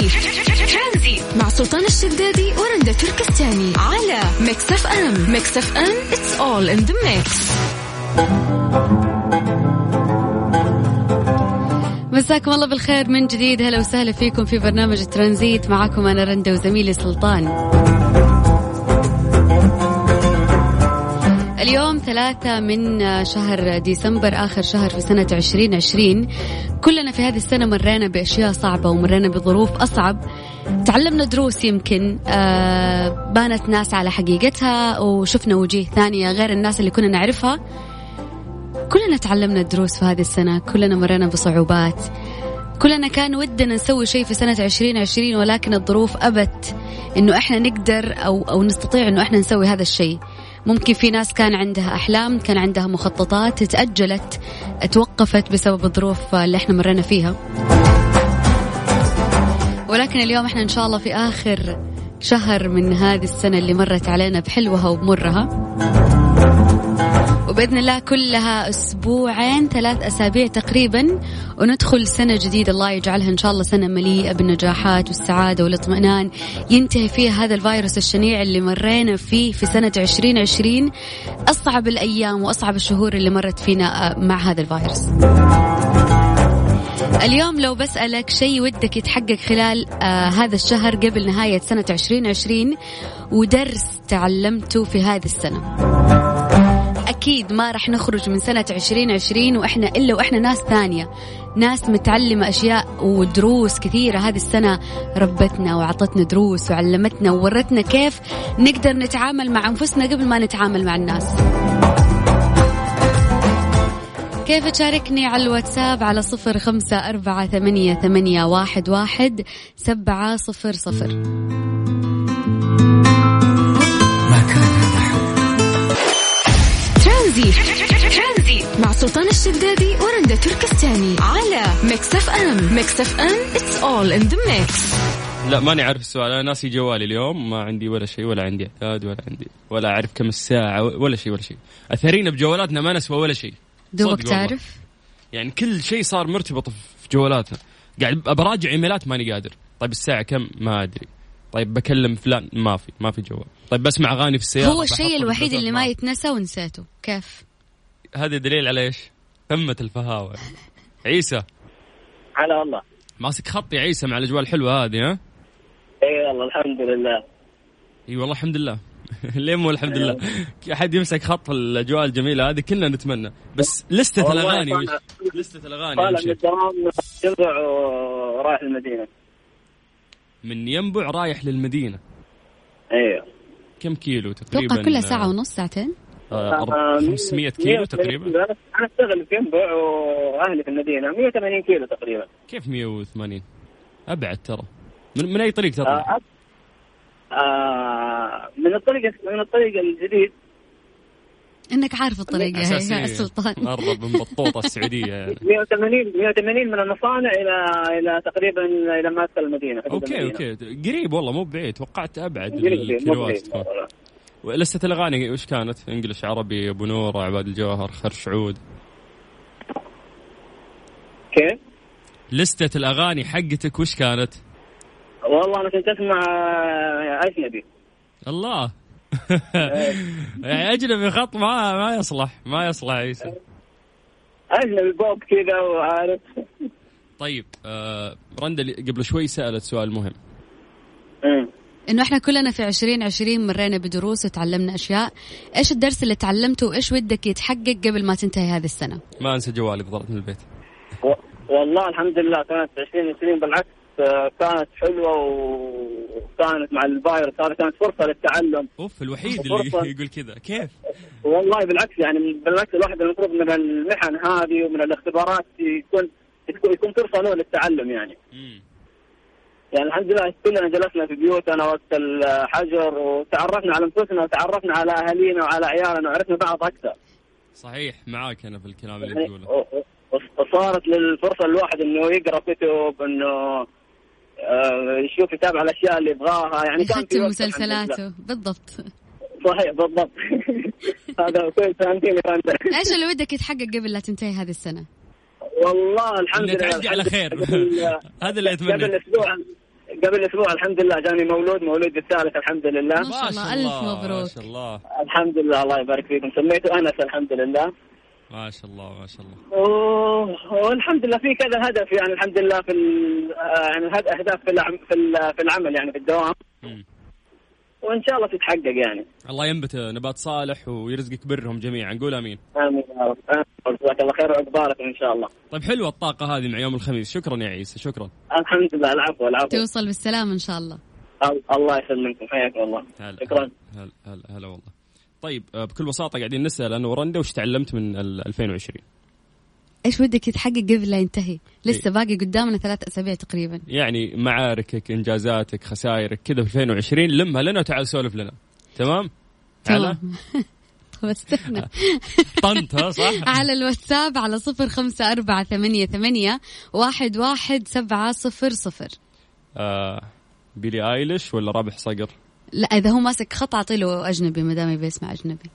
[0.00, 3.72] ترانزيت مع سلطان الشدادي ورندا تركستاني.
[3.76, 5.30] على Mix FM.
[5.30, 7.52] Mix FM it's all in the mix.
[12.12, 13.62] مساكم الله بالخير من جديد.
[13.62, 15.70] هلا وسهلا فيكم في برنامج ترانزيت.
[15.70, 17.44] معكم أنا رندا وزميلي سلطان.
[21.62, 26.28] اليوم ثلاثة من شهر ديسمبر آخر شهر في سنة 2020
[26.84, 30.24] كلنا في هذه السنة مرينا بأشياء صعبة ومرينا بظروف أصعب.
[30.86, 37.08] تعلمنا دروس يمكن آه بانت ناس على حقيقتها وشفنا وجيه ثانية غير الناس اللي كنا
[37.08, 37.60] نعرفها.
[38.92, 42.02] كلنا تعلمنا دروس في هذه السنة كلنا مرينا بصعوبات.
[42.78, 46.74] كلنا كان ودنا نسوي شيء في سنة 2020 ولكن الظروف أبت
[47.16, 50.18] إنه إحنا نقدر أو أو نستطيع إنه إحنا نسوي هذا الشيء.
[50.66, 54.40] ممكن في ناس كان عندها أحلام كان عندها مخططات تأجلت
[54.90, 57.34] توقفت بسبب الظروف اللي إحنا مرينا فيها.
[59.88, 61.76] ولكن اليوم إحنا إن شاء الله في آخر
[62.20, 65.48] شهر من هذه السنة اللي مرت علينا بحلوها وبمرها.
[67.48, 71.20] وبإذن الله كلها أسبوعين ثلاث أسابيع تقريبا
[71.58, 72.72] وندخل سنة جديدة.
[72.72, 76.30] الله يجعلها إن شاء الله سنة مليئة بالنجاحات والسعادة والاطمئنان.
[76.70, 80.90] ينتهي فيها هذا الفيروس الشنيع اللي مرينا فيه في سنة 2020
[81.48, 85.02] أصعب الأيام وأصعب الشهور اللي مرت فينا مع هذا الفيروس.
[87.22, 92.76] اليوم لو بسألك شيء ودك يتحقق خلال آه هذا الشهر قبل نهاية سنة 2020
[93.32, 95.91] ودرس تعلمته في هذه السنة.
[97.22, 101.10] أكيد ما راح نخرج من سنة 2020 وإحنا إلا وإحنا ناس ثانية.
[101.56, 104.80] ناس متعلمة أشياء ودروس كثيرة هذه السنة.
[105.16, 108.20] ربتنا وعطتنا دروس وعلمتنا وورتنا كيف
[108.58, 111.26] نقدر نتعامل مع أنفسنا قبل ما نتعامل مع الناس.
[114.46, 119.42] كيف تشاركني على الواتساب على صفر خمسة أربعة ثمانية, ثمانية واحد, واحد
[119.76, 121.22] سبعة صفر صفر.
[128.82, 134.94] مع سلطان الشدادي ورندا تركستاني على Mix FM Mix FM it's all in the mix.
[135.50, 136.32] لا ماني عارف السؤال.
[136.32, 137.50] أنا ناسي جوالي اليوم.
[137.50, 141.32] ما عندي ولا شيء ولا عندي إعداد ولا عندي ولا أعرف كم الساعة ولا شيء
[141.32, 141.56] ولا شيء.
[141.90, 143.54] أثرينا بجوالاتنا ما نسوى ولا شيء.
[143.92, 144.76] دوبك تعرف؟
[145.32, 147.58] يعني كل شيء صار مرتبط في جوالاتنا.
[148.00, 149.52] قاعد براجع إيميلات ماني قادر.
[149.80, 151.06] طيب الساعة كم؟ ما أدري.
[151.52, 153.46] طيب بكلم فلان ما في ما في جوال.
[153.70, 156.84] طيب بسمع أغاني في السيارة هو الشيء الوحيد اللي ما يتنسى ونسيته.
[157.02, 157.44] كيف؟
[158.16, 159.10] هذا دليل على إيش؟
[159.50, 160.34] قمة الفهاوة.
[161.06, 161.42] عيسى.
[162.36, 162.82] على والله.
[163.20, 165.18] ماسك خط يا عيسى مع الأجواء الحلوة هذه ها؟
[166.02, 167.24] إي والله الحمد لله.
[168.08, 168.78] إي والله الحمد لله.
[169.36, 170.18] ليه مو الحمد لله؟
[170.72, 173.32] أحد يمسك خط الأجواء الجميلة هذه كلنا نتمنى.
[173.56, 174.88] بس لستة الأغاني وش؟
[175.34, 176.90] لستة الأغاني طالع من الدوام
[177.24, 179.06] ينبع ورايح المدينة
[180.44, 181.98] من ينبع رايح للمدينة.
[182.92, 183.26] أيوه
[183.80, 185.94] كم كيلو تقريبا؟ أتوقع كلها ساعة ونص ساعتين؟
[186.32, 188.26] 500 كيلو تقريبا.
[188.26, 191.10] أنا أشتغل في ينبع وأهلي في المدينة.
[191.12, 192.26] 180 كيلو تقريبا.
[192.48, 193.42] كيف 180
[194.08, 194.62] أبعد ترى.
[195.16, 196.18] من, من أي طريق تطلع؟ آه
[197.34, 200.32] آه من الطريق من الطريق الجديد.
[201.72, 203.54] إنك عارف الطريقة يا سلطان.
[203.68, 205.06] قرب من بطوطة السعودية.
[205.06, 207.64] يعني 180 180 من المصانع إلى
[207.98, 208.64] إلى تقريبا
[209.00, 210.50] إلى ما ادخل المدينة أوكي المدينة.
[210.50, 210.90] Okay.
[210.90, 211.74] قريب والله مو بعيد.
[211.74, 213.64] توقعت أبعد الكيلوات تكون.
[214.44, 218.58] لستة الاغاني وش كانت؟ انجلش عربي أبو نور عباد الجوهر خرش عود.
[221.32, 221.58] كيف؟
[222.32, 224.34] لستة الأغاني حقتك وش كانت؟
[225.24, 226.20] والله أنا كنت أسمع
[227.24, 227.64] أجنبي.
[228.28, 228.70] الله.
[230.44, 233.32] يعني أجنبي خط ما ما يصلح ما يصلح عيسى
[234.50, 236.20] أجنبي بوب كذا وعارف.
[237.18, 240.12] طيب آه رندا قبل شوي سألت سؤال مهم.
[241.88, 245.12] إنه إحنا كلنا في 2020 مرينا بدروس وتعلمنا أشياء،
[245.56, 249.82] إيش الدرس اللي تعلمته وإيش ودك يتحقق قبل ما تنتهي هذه السنة؟ ما أنسى جوالي
[249.82, 250.38] ضربت من البيت.
[251.04, 251.12] و...
[251.48, 253.68] والله الحمد لله كانت 2020 بالعكس
[254.40, 260.70] كانت حلوة وكانت مع الفايروس هذا كانت فرصة للتعلم أوف الوحيد اللي يقول كذا كيف؟
[261.24, 266.08] والله بالعكس يعني بالعكس الواحد المفروض من المحن هذه ومن الاختبارات يكون
[266.48, 268.16] يكون فرصة له للتعلم يعني.
[268.32, 268.62] مم.
[269.72, 275.44] يعني الحمد لله كلنا جلسنا في بيوتنا وقت الحجر وتعرفنا على أنفسنا وتعرفنا على أهالينا
[275.44, 276.92] وعلى عيالنا وعرفنا بعض أكثر.
[277.54, 279.66] صحيح معاك أنا في الكلام اللي يعني تقوله.
[280.38, 283.66] وصارت للفرصة الواحد إنه يقرأ كتب إنه
[285.04, 286.64] يشوف يتابع الأشياء اللي يبغاها.
[286.64, 288.12] يعني كان يختم مسلسلاته.
[288.18, 288.70] بالضبط.
[289.46, 290.10] صحيح بالضبط.
[291.20, 292.20] هذا كويس فهمتيني
[292.78, 294.84] إيش اللي ودك يتحقق قبل لا تنتهي هذه السنة؟
[295.64, 297.34] والله الحمد لله تعدي على خير.
[298.22, 298.72] هذا اللي أتمنى.
[298.72, 299.36] قبل أسبوع.
[300.04, 302.96] قبل أسبوع الحمد لله جاني مولود مولود الثالث الحمد لله.
[302.96, 304.22] ما شاء الله ألف مبروك.
[304.22, 304.80] ما شاء الله.
[305.02, 306.30] الحمد لله الله يبارك فيكم.
[306.36, 307.72] سميته أنس الحمد لله.
[308.30, 310.36] ما شاء الله ما شاء الله.
[310.64, 314.50] والحمد لله في كذا هدف يعني الحمد لله في ال- آه، يعني هد- أهداف في
[314.50, 316.34] العم- في ال- في العمل يعني في الدوام.
[316.62, 316.84] مم.
[317.82, 319.06] وإن شاء الله تتحقق يعني.
[319.30, 321.98] الله ينبت نبات صالح ويرزقك برهم جميعا.
[322.00, 322.38] قول آمين.
[322.56, 322.81] آمين.
[323.82, 325.28] جزاك الله خير وعقبالكم إن شاء الله.
[325.50, 327.10] طيب حلوة الطاقة هذه مع يوم الخميس.
[327.10, 328.10] شكرا يا عيسى شكرا.
[328.40, 329.46] الحمد لله العفو العفو.
[329.46, 330.78] توصل بالسلامة إن شاء الله.
[331.24, 332.84] أل- الله يسلمكم حياكم الله.
[333.00, 333.50] هلا شكرا.
[333.76, 334.66] هلا هلا هلا والله.
[335.22, 338.76] طيب آه، بكل بساطة قاعدين نسأل أنا ورندا وش تعلمت من ال 2020
[339.86, 343.60] إيش ودك يتحقق قبل لا ينتهي؟ لسه باقي قدامنا ثلاث أسابيع تقريبا.
[343.68, 348.32] يعني معاركك إنجازاتك خسائرك كذا في 2020 لمها لنا وتعال سولف لنا.
[348.76, 349.10] تمام؟
[349.64, 349.98] تمام.
[351.10, 351.68] استنى
[352.82, 356.40] ها صح؟ على الواتساب على صفر خمسة أربعة ثمانية ثمانية
[356.72, 358.88] واحد واحد سبعة صفر صفر.
[359.56, 360.02] آه
[360.56, 362.10] بيلي آيليش ولا رابح صقر؟
[362.52, 365.50] لا إذا هو ماسك خط أعطيله أجنبي ما دام يبي يسمع أجنبي.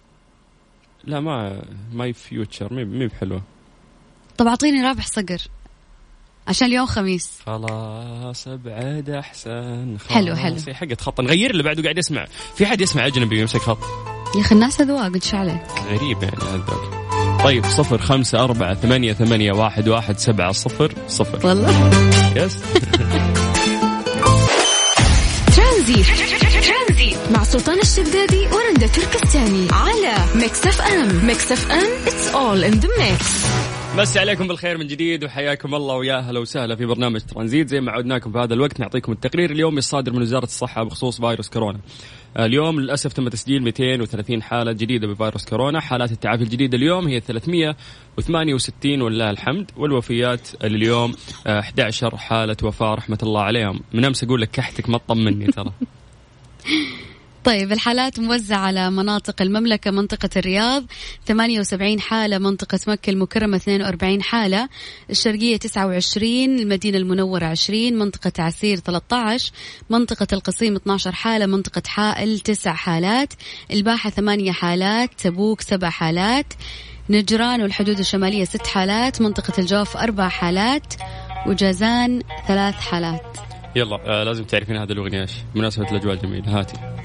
[1.03, 1.61] لا ما
[1.93, 3.41] my future مي بحلوة.
[4.37, 5.41] طب أعطيني رابح صقر.
[6.47, 7.39] عشان اليوم خميس.
[7.45, 10.73] خلاص أبعد أحسن خلاص حلو، حلو.
[10.73, 12.25] حقت خط نغير اللي بعده قاعد يسمع.
[12.55, 16.97] في حد يسمع أجنبي يمسك خط؟ يا أخي الناس أذواق إيش عليك غريب يعني هذاك
[17.43, 21.47] طيب صفر خمسة أربعة ثمانية ثمانية واحد واحد سبعة صفر صفر.
[21.47, 21.89] والله.
[22.35, 22.57] Yes
[25.55, 26.03] ترانزيت
[27.31, 29.67] مع سلطان الشدادي ورندا تركستاني.
[29.71, 31.25] على Mix FM.
[31.25, 33.45] Mix FM it's all in the mix
[33.97, 37.91] مسي عليكم بالخير من جديد وحياكم الله ويا هلا وسهلا في برنامج ترانزيت زي ما
[37.91, 41.79] عودناكم في هذا الوقت نعطيكم التقرير اليومي الصادر من وزارة الصحة بخصوص فيروس كورونا.
[42.37, 47.19] آه، اليوم للأسف تم تسجيل 230 حالة جديدة بفيروس كورونا، حالات التعافي الجديدة اليوم هي
[47.19, 51.13] 368 ولله الحمد، والوفيات اليوم
[51.47, 55.71] آه، 11 حالة وفاة رحمة الله عليهم، من أمس أقول لك كحتك ما تطمني ترى.
[57.47, 60.83] طيب الحالات موزعة على مناطق المملكة منطقة الرياض
[61.25, 64.69] 78 حالة منطقة مكة المكرمة 42 حالة
[65.09, 69.51] الشرقية 29 المدينة المنورة 20 منطقة عسير 13
[69.89, 73.33] منطقة القصيم 12 حالة منطقة حائل 9 حالات
[73.71, 76.53] الباحة 8 حالات تبوك 7 حالات
[77.09, 80.93] نجران والحدود الشمالية 6 حالات منطقة الجوف 4 حالات
[81.47, 83.37] وجازان ثلاث حالات
[83.75, 86.96] يلا آه لازم تعرفين هذه الأغنية إيش؟ بمناسبة الأجواء الجميلة هاتي.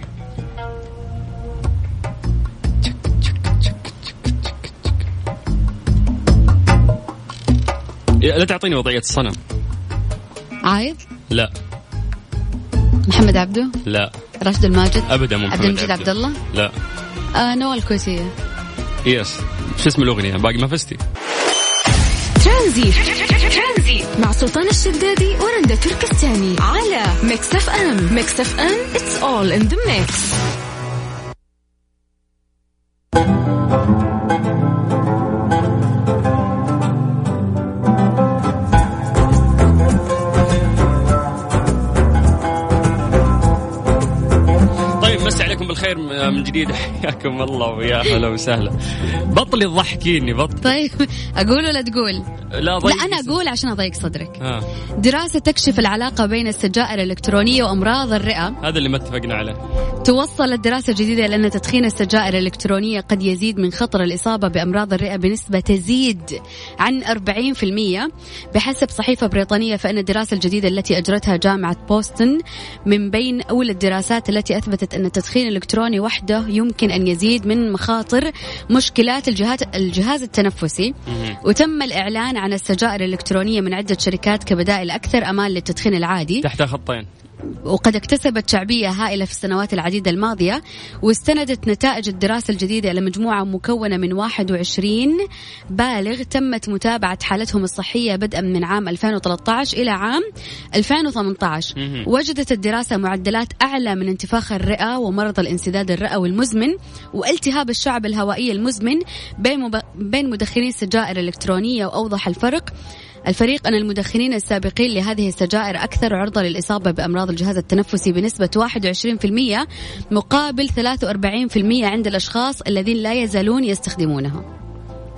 [8.22, 9.32] لا تعطيني وضعية الصنم.
[10.64, 10.96] عايض
[11.30, 11.52] لا.
[13.08, 14.12] محمد عبده؟ لا.
[14.42, 16.70] راشد الماجد؟ أبدا مو عبد محمد المجيد عبد الله لا.
[17.36, 18.30] آه نوال الكويتية.
[19.06, 19.38] Yes
[19.82, 20.96] شو اسم الأغنية؟ باقي ما فزتي.
[22.44, 22.92] ترانزيت
[24.18, 26.56] مع سلطان الشدادي ورندا تركستاني.
[26.60, 28.14] على Mix FM.
[28.14, 30.32] Mix FM it's all in the mix
[45.94, 46.72] بالخير من جديد.
[47.02, 48.72] حياكم الله ويا هلا وسهلا.
[49.24, 50.60] بطلي تضحكيني بطل.
[50.60, 50.90] طيب
[51.36, 52.22] أقول ولا تقول؟
[52.52, 54.38] لا ضيق لا أنا أقول عشان أضيق صدرك.
[54.40, 54.60] ها
[54.98, 58.48] دراسة تكشف العلاقة بين السجائر الإلكترونية وأمراض الرئة.
[58.48, 59.54] هذا اللي ما اتفقنا عليه.
[60.04, 65.16] توصلت دراسة جديدة إلى أن تدخين السجائر الإلكترونية قد يزيد من خطر الإصابة بأمراض الرئة
[65.16, 66.40] بنسبة تزيد
[66.78, 68.10] عن 40%
[68.54, 72.38] بحسب صحيفة بريطانية فإن الدراسة الجديدة التي أجرتها جامعة بوسطن
[72.86, 75.48] من بين أولى الدراسات التي أثبتت أن التدخين
[75.82, 78.32] الإلكتروني وحده يمكن أن يزيد من مخاطر
[78.70, 80.94] مشكلات الجهاز الجهاز التنفسي.
[81.44, 86.40] وتم الإعلان عن السجائر الإلكترونية من عدة شركات كبدائل أكثر أمان للتدخين العادي.
[86.40, 87.06] تحتها خطين
[87.64, 90.62] وقد اكتسبت شعبية هائلة في السنوات العديدة الماضية
[91.02, 95.18] واستندت نتائج الدراسة الجديدة إلى مجموعة مكونة من 21
[95.70, 100.22] بالغ تمت متابعة حالتهم الصحية بدءا من عام 2013 إلى عام
[100.74, 102.04] 2018 مهم.
[102.06, 106.76] وجدت الدراسة معدلات أعلى من انتفاخ الرئة ومرض الانسداد الرئوي المزمن
[107.14, 108.98] والتهاب الشعب الهوائي المزمن
[109.38, 109.80] بين مب...
[109.94, 112.64] بين مدخني السجائر الإلكترونية وأوضح الفرق
[113.28, 119.66] الفريق أن المدخنين السابقين لهذه السجائر أكثر عرضة للإصابة بأمراض الجهاز التنفسي بنسبة 21%
[120.10, 124.61] مقابل 43% عند الأشخاص الذين لا يزالون يستخدمونها.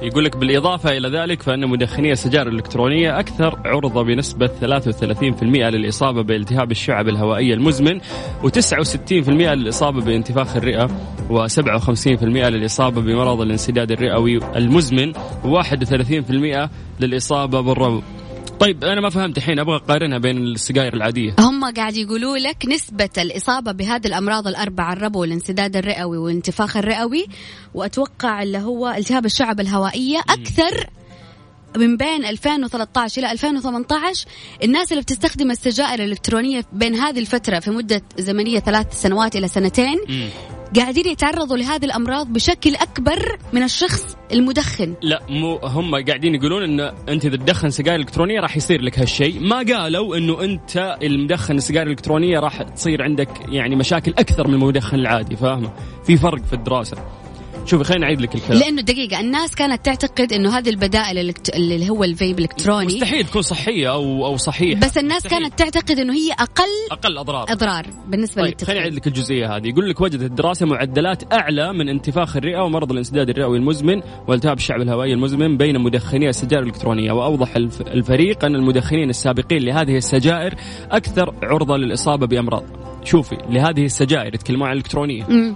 [0.03, 6.71] يقول لك بالإضافة إلى ذلك فإن مدخني السجائر الإلكترونية أكثر عرضة بنسبة 33% للإصابة بالتهاب
[6.71, 8.01] الشعب الهوائية المزمن
[8.43, 10.87] و69% للإصابة بانتفاخ الرئة
[11.31, 16.69] و57% للإصابة بمرض الانسداد الرئوي المزمن و31%
[17.01, 18.03] للإصابة بالربو.
[18.61, 21.37] طيب أنا ما فهمت الحين أبغى أقارنها بين السجاير العادية.
[21.39, 27.27] هم قاعد يقولوا لك نسبة الإصابة بهذه الأمراض الأربعة الربو والانسداد الرئوي والانتفاخ الرئوي
[27.75, 30.87] وأتوقع اللي هو التهاب الشعب الهوائية أكثر
[31.77, 34.27] من بين 2013 إلى 2018
[34.65, 39.99] الناس اللي بتستخدم السجائر الإلكترونية بين هذه الفترة في مدة زمنية ثلاث سنوات إلى سنتين.
[40.77, 44.95] قاعدين يتعرضوا لهذه الأمراض بشكل أكبر من الشخص المدخن.
[45.03, 49.41] لا مو هم قاعدين يقولون إن أنت إذا تدخن سجاير إلكترونية راح يصير لك هالشيء.
[49.41, 54.99] ما قالوا إنه أنت المدخن السجاير الإلكترونية راح تصير عندك يعني مشاكل أكثر من المدخن
[54.99, 55.73] العادي فاهمة؟
[56.07, 56.97] في فرق في الدراسة.
[57.67, 58.59] شوفي خليني أعيد لك الكلام.
[58.59, 62.87] لأنه دقيقة الناس كانت تعتقد إنه هذه البدائل اللي هو الفيب الإلكتروني.
[62.87, 64.81] مستحيل تكون صحية أو أو صحيحة.
[64.81, 65.43] بس الناس مستحيل.
[65.43, 67.53] كانت تعتقد إنه هي أقل أقل أضرار.
[67.53, 69.69] أضرار بالنسبة طيب خليني أعيد للتدخين لك الجزئية هذه.
[69.69, 74.81] يقول لك وجدت الدراسه معدلات أعلى من انتفاخ الرئة ومرض الانسداد الرئوي المزمن والتهاب الشعب
[74.81, 77.13] الهوائي المزمن بين مدخني السجائر الإلكترونية.
[77.13, 80.55] وأوضح الف- الفريق أن المدخنين السابقين لهذه السجائر
[80.91, 82.65] أكثر عرضة للإصابة بأمراض.
[83.05, 85.55] شوفي لهذه السجائر يتكلمون عن الإلكترونية.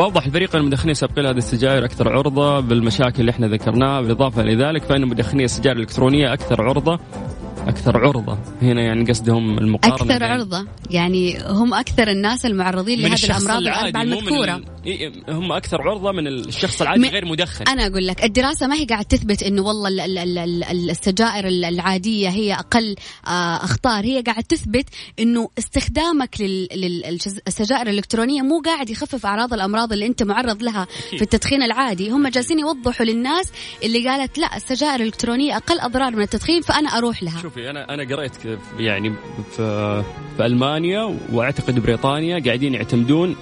[0.00, 4.82] واوضح الفريق أن المدخنين السابقين لهذه السجائر أكثر عرضة بالمشاكل اللي إحنا ذكرناها بالإضافة لذلك
[4.84, 6.98] فإن مدخني السجائر الإلكترونية أكثر عرضة
[7.68, 8.38] أكثر عرضة.
[8.62, 10.66] هنا يعني قصدهم المقارنة أكثر بين- عرضة.
[10.90, 13.98] يعني هم أكثر الناس المعرضين لهذه الشخص الأمراض العادي
[15.28, 17.64] هم أكثر عرضة من الشخص العادي غير مدخن.
[17.68, 20.90] أنا أقول لك الدراسة ما هي قاعد تثبت إنه والله ال- ال- ال- ال- ال-
[20.90, 22.96] السجائر ال- العادية هي أقل
[23.26, 24.04] آه، أخطار.
[24.04, 24.86] هي قاعد تثبت
[25.18, 31.62] إنه استخدامك للسجائر الإلكترونية مو قاعد يخفف أعراض الأمراض اللي أنت معرض لها في التدخين
[31.62, 32.10] العادي.
[32.10, 37.22] هم جالسين يوضحوا للناس اللي قالت لا السجائر الإلكترونية أقل أضرار من التدخين فأنا أروح
[37.22, 37.42] لها.
[37.42, 38.32] شوفي أنا أنا قريت
[38.78, 39.14] يعني
[39.56, 40.04] في
[40.36, 43.36] في ألمانيا وأعتقد بريطانيا قاعدين يعتمدون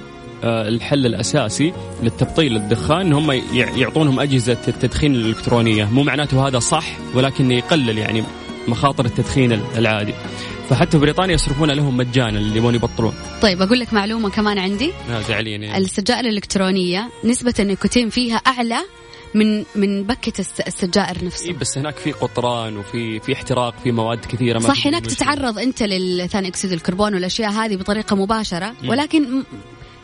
[0.44, 5.84] الحل الأساسي للتبطيل الدخان إن هم يعطونهم أجهزة التدخين الإلكترونية.
[5.84, 8.22] مو معناته هذا صح ولكن يقلل يعني
[8.68, 10.14] مخاطر التدخين العادي.
[10.70, 13.12] فحتى في بريطانيا يصرفون لهم مجانا اللي يبون يبطلون.
[13.42, 14.92] طيب أقول لك معلومة كمان عندي.
[15.10, 15.78] آه، زعلين يعني.
[15.78, 18.78] السجائر الإلكترونية نسبة النيكوتين فيها أعلى
[19.34, 21.48] من من بكة الس- السجائر نفسها.
[21.48, 25.58] إيه بس هناك في قطران وفي في احتراق في مواد كثيرة ما صح هناك تتعرض
[25.58, 28.88] أنت للثاني أكسيد الكربون والأشياء هذه بطريقة مباشرة مم.
[28.88, 29.44] ولكن م-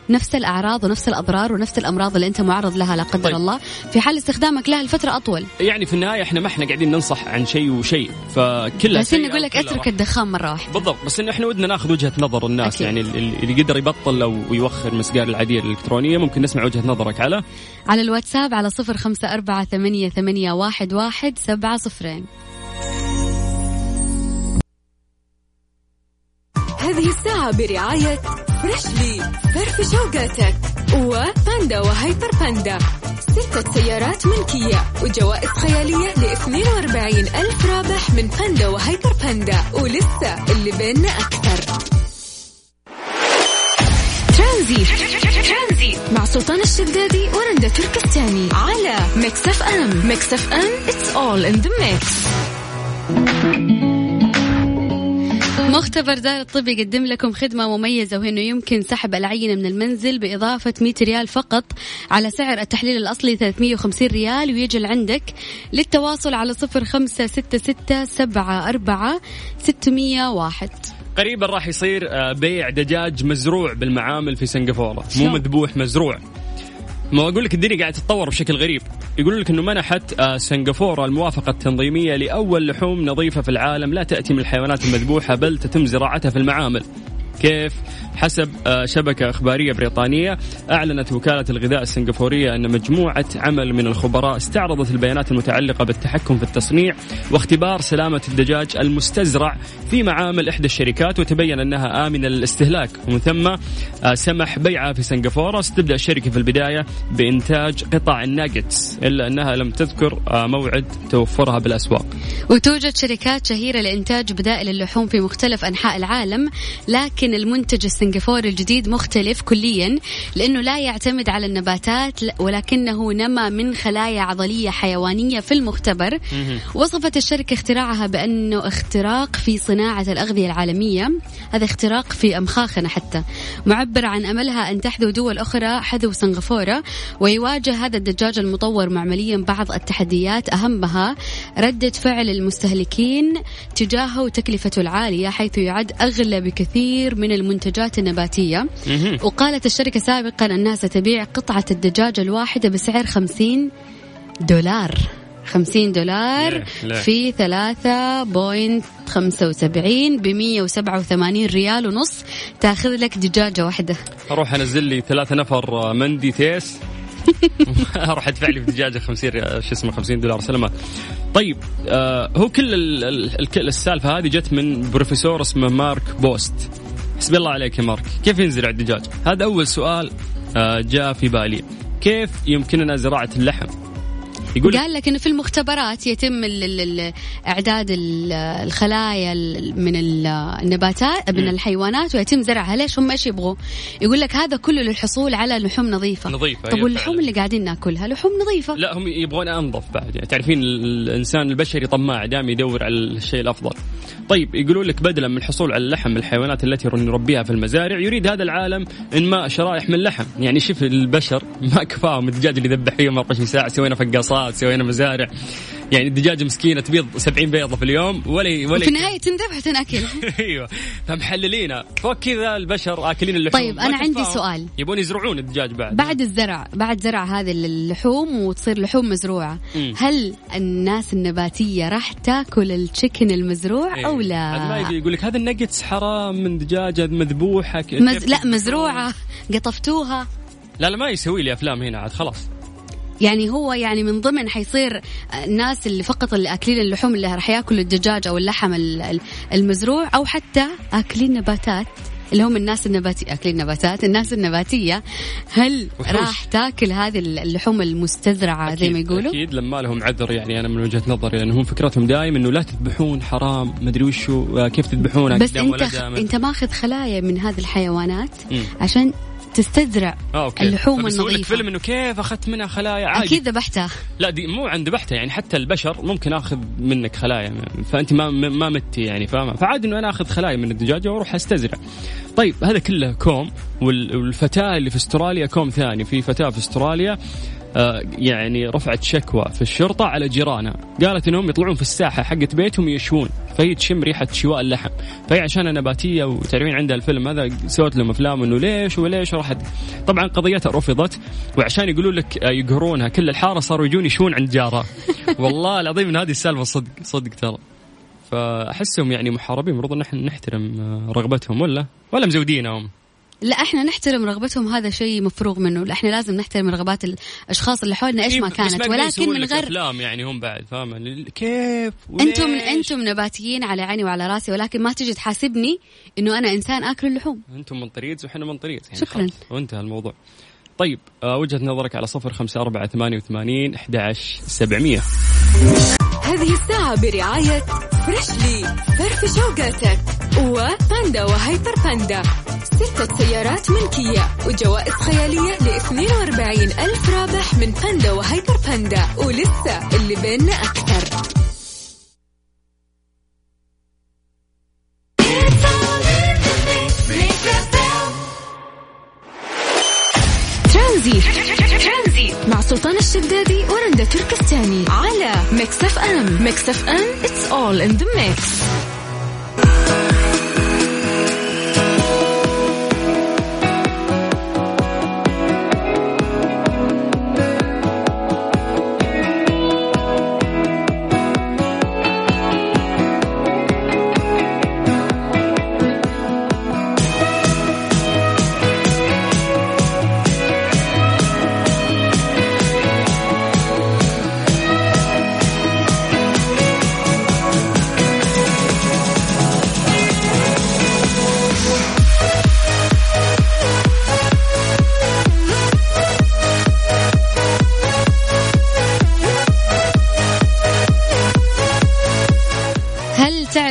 [0.09, 3.35] نفس الأعراض ونفس الأضرار ونفس الأمراض اللي أنت معرض لها لا قدر طيب.
[3.35, 3.57] الله
[3.91, 7.45] في حال استخدامك لها لفترة أطول يعني في النهاية إحنا ما إحنا قاعدين ننصح عن
[7.45, 9.87] شيء وشيء فكلها بس إني سيئة أقول لك أترك.
[9.87, 12.87] الدخان مرة واحدة بالضبط بس إنه إحنا ودنا ناخذ وجهة نظر الناس أكيد.
[12.87, 17.19] يعني اللي اللي يقدر يبطل أو يوخر من السجائر العاديه الإلكترونية ممكن نسمع وجهة نظرك
[17.19, 17.43] على
[17.87, 22.25] على الواتساب على صفر خمسة أربعة ثمانية, ثمانية واحد, واحد سبعة صفرين
[26.79, 28.19] هذه الساعة برعاية
[28.65, 30.55] فريشلي فرف شوقاتك.
[30.93, 32.77] وباندا وهيبر باندا.
[33.31, 39.63] ستة سيارات ملكية وجوائز خيالية ل 42 ألف رابح من باندا وهيبر باندا.
[39.73, 41.73] ولسه اللي بيننا أكثر.
[44.37, 44.87] ترانزيت.
[46.11, 48.49] مع سلطان الشدادي ورندا تركستاني.
[48.53, 50.07] على Mix FM.
[50.07, 50.69] Mix FM.
[50.87, 52.05] It's all in the mix.
[55.77, 60.73] مختبر دار الطب يقدم لكم خدمة مميزة وهي أنه يمكن سحب العينة من المنزل بإضافة
[60.81, 61.63] 100 ريال فقط
[62.11, 65.23] على سعر التحليل الأصلي 350 ريال ويجي عندك
[65.73, 69.21] للتواصل على صفر خمسة ستة ستة سبعة أربعة
[69.59, 70.69] ستمية واحد.
[71.17, 75.03] قريبا راح يصير آه، بيع دجاج مزروع بالمعامل في سنغافورة.
[75.17, 76.19] مو؟ مذبوح مزروع.
[77.11, 78.81] ما أقول لك الدنيا قاعدة تتطور بشكل غريب.
[79.17, 84.33] يقولون لك إنه منحت آه، سنغافورة الموافقة التنظيمية لأول لحوم نظيفة في العالم لا تأتي
[84.33, 86.83] من الحيوانات المذبوحة بل تتم زراعتها في المعامل.
[87.39, 87.73] كيف
[88.15, 90.37] حسب آه، شبكة إخبارية بريطانية
[90.71, 96.95] أعلنت وكالة الغذاء السنغافورية أن مجموعة عمل من الخبراء استعرضت البيانات المتعلقة بالتحكم في التصنيع
[97.31, 99.57] واختبار سلامة الدجاج المستزرع
[99.91, 102.89] في معامل إحدى الشركات وتبين أنها آمنة للاستهلاك.
[103.07, 103.47] ومن ثم
[104.03, 109.71] آه، سمح بيعها في سنغافورة ستبدأ الشركة في البداية بإنتاج قطع الناجتس إلا أنها لم
[109.71, 112.05] تذكر آه، موعد توفرها بالأسواق.
[112.49, 116.49] وتوجد شركات شهيرة لإنتاج بدائل اللحوم في مختلف أنحاء العالم
[116.87, 119.99] لكن المنتج السنغافوري الجديد مختلف كليا
[120.35, 126.19] لأنه لا يعتمد على النباتات ولكنه نما من خلايا عضلية حيوانية في المختبر.
[126.75, 131.11] وصفت الشركة اختراعها بأنه اختراق في صناعة الأغذية العالمية.
[131.51, 133.23] هذا اختراق في أمخاخنا حتى.
[133.65, 136.83] معبر عن أملها أن تحذو دول أخرى حذو سنغافورة.
[137.19, 141.15] ويواجه هذا الدجاج المطور معمليا بعض التحديات أهمها
[141.57, 143.33] ردة فعل المستهلكين
[143.75, 148.65] تجاهه وتكلفته العالية حيث يعد أغلى بكثير من المنتجات النباتية.
[149.23, 153.71] وقالت الشركة سابقا أنها ستبيع قطعة الدجاج الواحدة بسعر 50
[154.41, 154.91] دولار
[155.45, 162.23] 50 دولار ليه؟ ليه؟ في 3.75 ب 187 ريال ونص
[162.59, 163.95] تأخذ لك دجاجة واحدة
[164.31, 166.77] أروح أنزل لي ثلاثة نفر مندي تيس
[168.09, 170.71] أروح أدفع لي في دجاجه 50 ريال- شو اسمه 50 دولار سلامات.
[171.33, 171.57] طيب
[171.87, 176.53] آه هو كل ال- ال- ال- السالفة هذه جت من بروفيسور اسمه مارك بوست.
[177.17, 180.11] حسبي الله عليك يا مارك، كيف ينزرع الدجاج؟ هذا أول سؤال
[180.57, 181.63] آه جاء في بالي.
[182.01, 183.84] كيف يمكننا زراعة اللحم؟
[184.55, 187.13] يقول قال لك انه في المختبرات يتم ال ال ال
[187.47, 190.27] إعداد ال- الخلايا ال- من ال-
[190.63, 191.47] النباتات من.
[191.47, 192.75] الحيوانات ويتم زرعها.
[192.75, 193.55] ليش هم إيش يبغوا؟
[194.01, 196.29] يقول لك هذا كله للحصول على لحوم نظيفة.
[196.29, 197.19] نظيفة، طب واللحوم.
[197.19, 198.75] اللي قاعدين ناكلها لحوم نظيفة.
[198.75, 200.15] لا هم يبغون أنظف بعد.
[200.15, 203.71] يعني تعرفين ال- الإنسان البشري طماع دائما يدور على الشيء الأفضل.
[204.29, 208.43] طيب يقولون لك بدلا من الحصول على اللحم الحيوانات التي نربيها في المزارع يريد هذا
[208.43, 208.85] العالم
[209.15, 212.27] انماء شرائح من اللحم، يعني شوف البشر ما كفاهم.
[212.27, 214.44] الدجاج اللي ذبح فيهم 24 ساعة سوينا فقاصات.
[214.51, 215.27] سوينا مزارع
[215.91, 220.03] يعني الدجاجه مسكينة تبيض 70 بيضة في اليوم ولا ولا وفي النهاية تنذبح وتناكل
[220.39, 220.67] أيوه
[221.07, 224.23] فمحللينها فوق كذا البشر آكلين اللحوم طيب، ما أنا عندي.
[224.25, 224.67] سؤال.
[224.77, 229.93] يبون يزرعون الدجاج بعد بعد الزرع بعد زرع هذه اللحوم وتصير لحوم مزروعة مم.
[229.97, 234.05] هل الناس النباتية راح تاكل التشكن المزروع إيه.
[234.05, 238.25] أو ما لا يجي يقول لك هذا النجتس حرام من دجاجة مذبوحة مز...
[238.25, 239.13] لا؟ مزروعة
[239.53, 240.27] قطفتوها
[240.79, 242.49] لا لا ما يسوي لي أفلام هنا عاد خلاص
[243.21, 245.01] يعني هو يعني من ضمن حيصير
[245.45, 249.19] الناس اللي فقط اللي أكلين اللحوم اللي راح ياكلوا الدجاج أو اللحم ال- ال-
[249.53, 251.85] المزروع أو حتى أكلين نباتات
[252.33, 255.03] اللي هم الناس النباتية أكلين نباتات الناس النباتية
[255.53, 255.87] هل.
[256.11, 260.67] راح تاكل هذه اللحوم المستزرعة زي ما أكيد- يقولوا أكيد لما لهم عذر يعني أنا
[260.67, 265.37] من وجهة نظري لأن هم فكرتهم دائما إنه لا تذبحون حرام مدري وشو كيف تذبحونها
[265.37, 265.55] بس.
[265.57, 268.63] ولدها أنت ماخذ خلايا من هذه الحيوانات مم.
[268.81, 269.13] عشان
[269.55, 270.63] تستزرع آه، okay.
[270.63, 271.55] اللحوم فبيسوي لك النظيفة.
[271.55, 273.25] فيلم إنه كيف أخذت منها خلايا؟ عادي.
[273.25, 273.89] أكيد ذبحتها.
[274.19, 277.53] لا دي مو عند ذبحتها يعني حتى البشر ممكن أخذ منك خلايا
[277.91, 281.77] فأنت ما ما متي يعني فاهمة؟ فعادي إنه أنا أخذ خلايا من الدجاجة وأروح أستزرع.
[282.37, 286.03] طيب هذا كله كوم وال- والفتاة اللي في أستراليا كوم ثاني.
[286.05, 287.17] في فتاة في أستراليا آه،
[288.17, 290.73] يعني رفعت شكوى في الشرطة على جيرانها.
[291.01, 293.29] قالت إنهم يطلعون في الساحة حقت بيتهم يشوون.
[293.57, 294.89] فهي تشم ريحة شواء اللحم.
[295.29, 299.57] فهي عشان نباتية وتعرفين عندها الفيلم هذا سوت لهم أفلام إنه ليش وليش راحت
[300.07, 301.19] طبعا قضيتها رفضت.
[301.57, 304.85] وعشان يقولوا لك آه، يقهرونها كل الحارة صاروا يجون يشون عند جارها.
[305.39, 307.57] والله العظيم إن هذه السالفة صدق صدق ترى.
[308.31, 312.89] فأحسهم يعني محاربين المفروض ان إحنا نحترم آه، رغبتهم ولا؟ ولا مزودينهم؟
[313.41, 315.85] لا إحنا نحترم رغبتهم هذا شيء مفروغ منه.
[315.85, 318.23] لا إحنا لازم نحترم رغبات الأشخاص اللي حولنا.
[318.23, 323.63] إيش ما كانت؟ ولكن من غير أفلام يعني هم بعد فاهمه كيف؟ أنتم؟ أنتم نباتيين
[323.63, 325.79] على عيني وعلى راسي ولكن ما تجي تحاسبني
[326.19, 327.41] إنه أنا إنسان آكل اللحوم.
[327.55, 329.27] أنتم من طريق وحنا من طريق يعني شكراً.
[329.49, 330.13] وانتهى الموضوع.
[330.77, 335.01] طيب آه وجهة نظرك على صفر خمسة أربعة ثمانية وثمانين أحد عشر سبعمية.
[336.25, 337.63] هذه الساعة برعاية
[338.05, 339.99] Freshly فرفش وقاتك
[340.37, 342.21] وباندا وهيبر باندا.
[342.63, 349.05] ستة سيارات ملكية وجوائز خيالية ل 42 ألف رابح من باندا وهيبر باندا.
[349.17, 351.24] ولسه اللي بيننا أكثر.
[365.65, 368.94] ميكس اف ام ميكس اف ام it's all in the mix.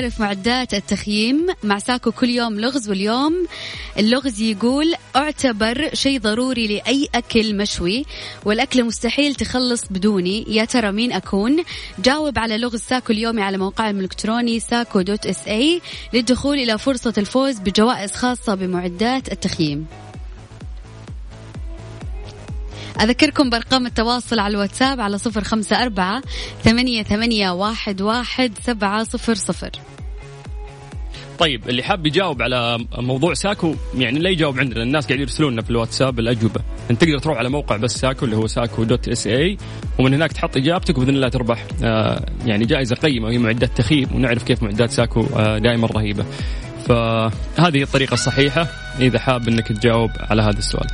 [0.05, 3.47] تعرف معدات التخييم مع ساكو كل يوم لغز واليوم
[3.99, 8.05] اللغز يقول اعتبر شيء ضروري لأي أكل مشوي
[8.45, 10.45] والأكل مستحيل تخلص بدوني.
[10.49, 11.65] يا ترى مين أكون؟
[11.99, 15.81] جاوب على لغز ساكو اليومي على موقعهم الإلكتروني ساكو dot SA
[16.13, 19.87] للدخول إلى فرصة الفوز بجوائز خاصة بمعدات التخييم.
[23.01, 26.23] أذكركم بأرقام التواصل على الواتساب على صفر خمسة أربعة
[26.63, 29.71] ثمانية, ثمانية واحد, واحد سبعة صفر صفر.
[31.39, 35.63] طيب اللي حاب يجاوب على موضوع ساكو يعني لا يجاوب عندنا الناس قاعد يرسلون لنا
[35.63, 36.61] في الواتساب الأجوبة.
[36.91, 39.59] أنت تقدر تروح على موقع بس ساكو اللي هو ساكو dot SA
[39.99, 44.43] ومن هناك تحط إجابتك وبإذن الله تربح آه، يعني جائزة قيمة وهي معدات تخييم ونعرف
[44.43, 46.25] كيف معدات ساكو آه، دائما رهيبة.
[46.89, 48.69] فهذه الطريقة الصحيحة
[49.01, 50.87] إذا حاب إنك تجاوب على هذا السؤال.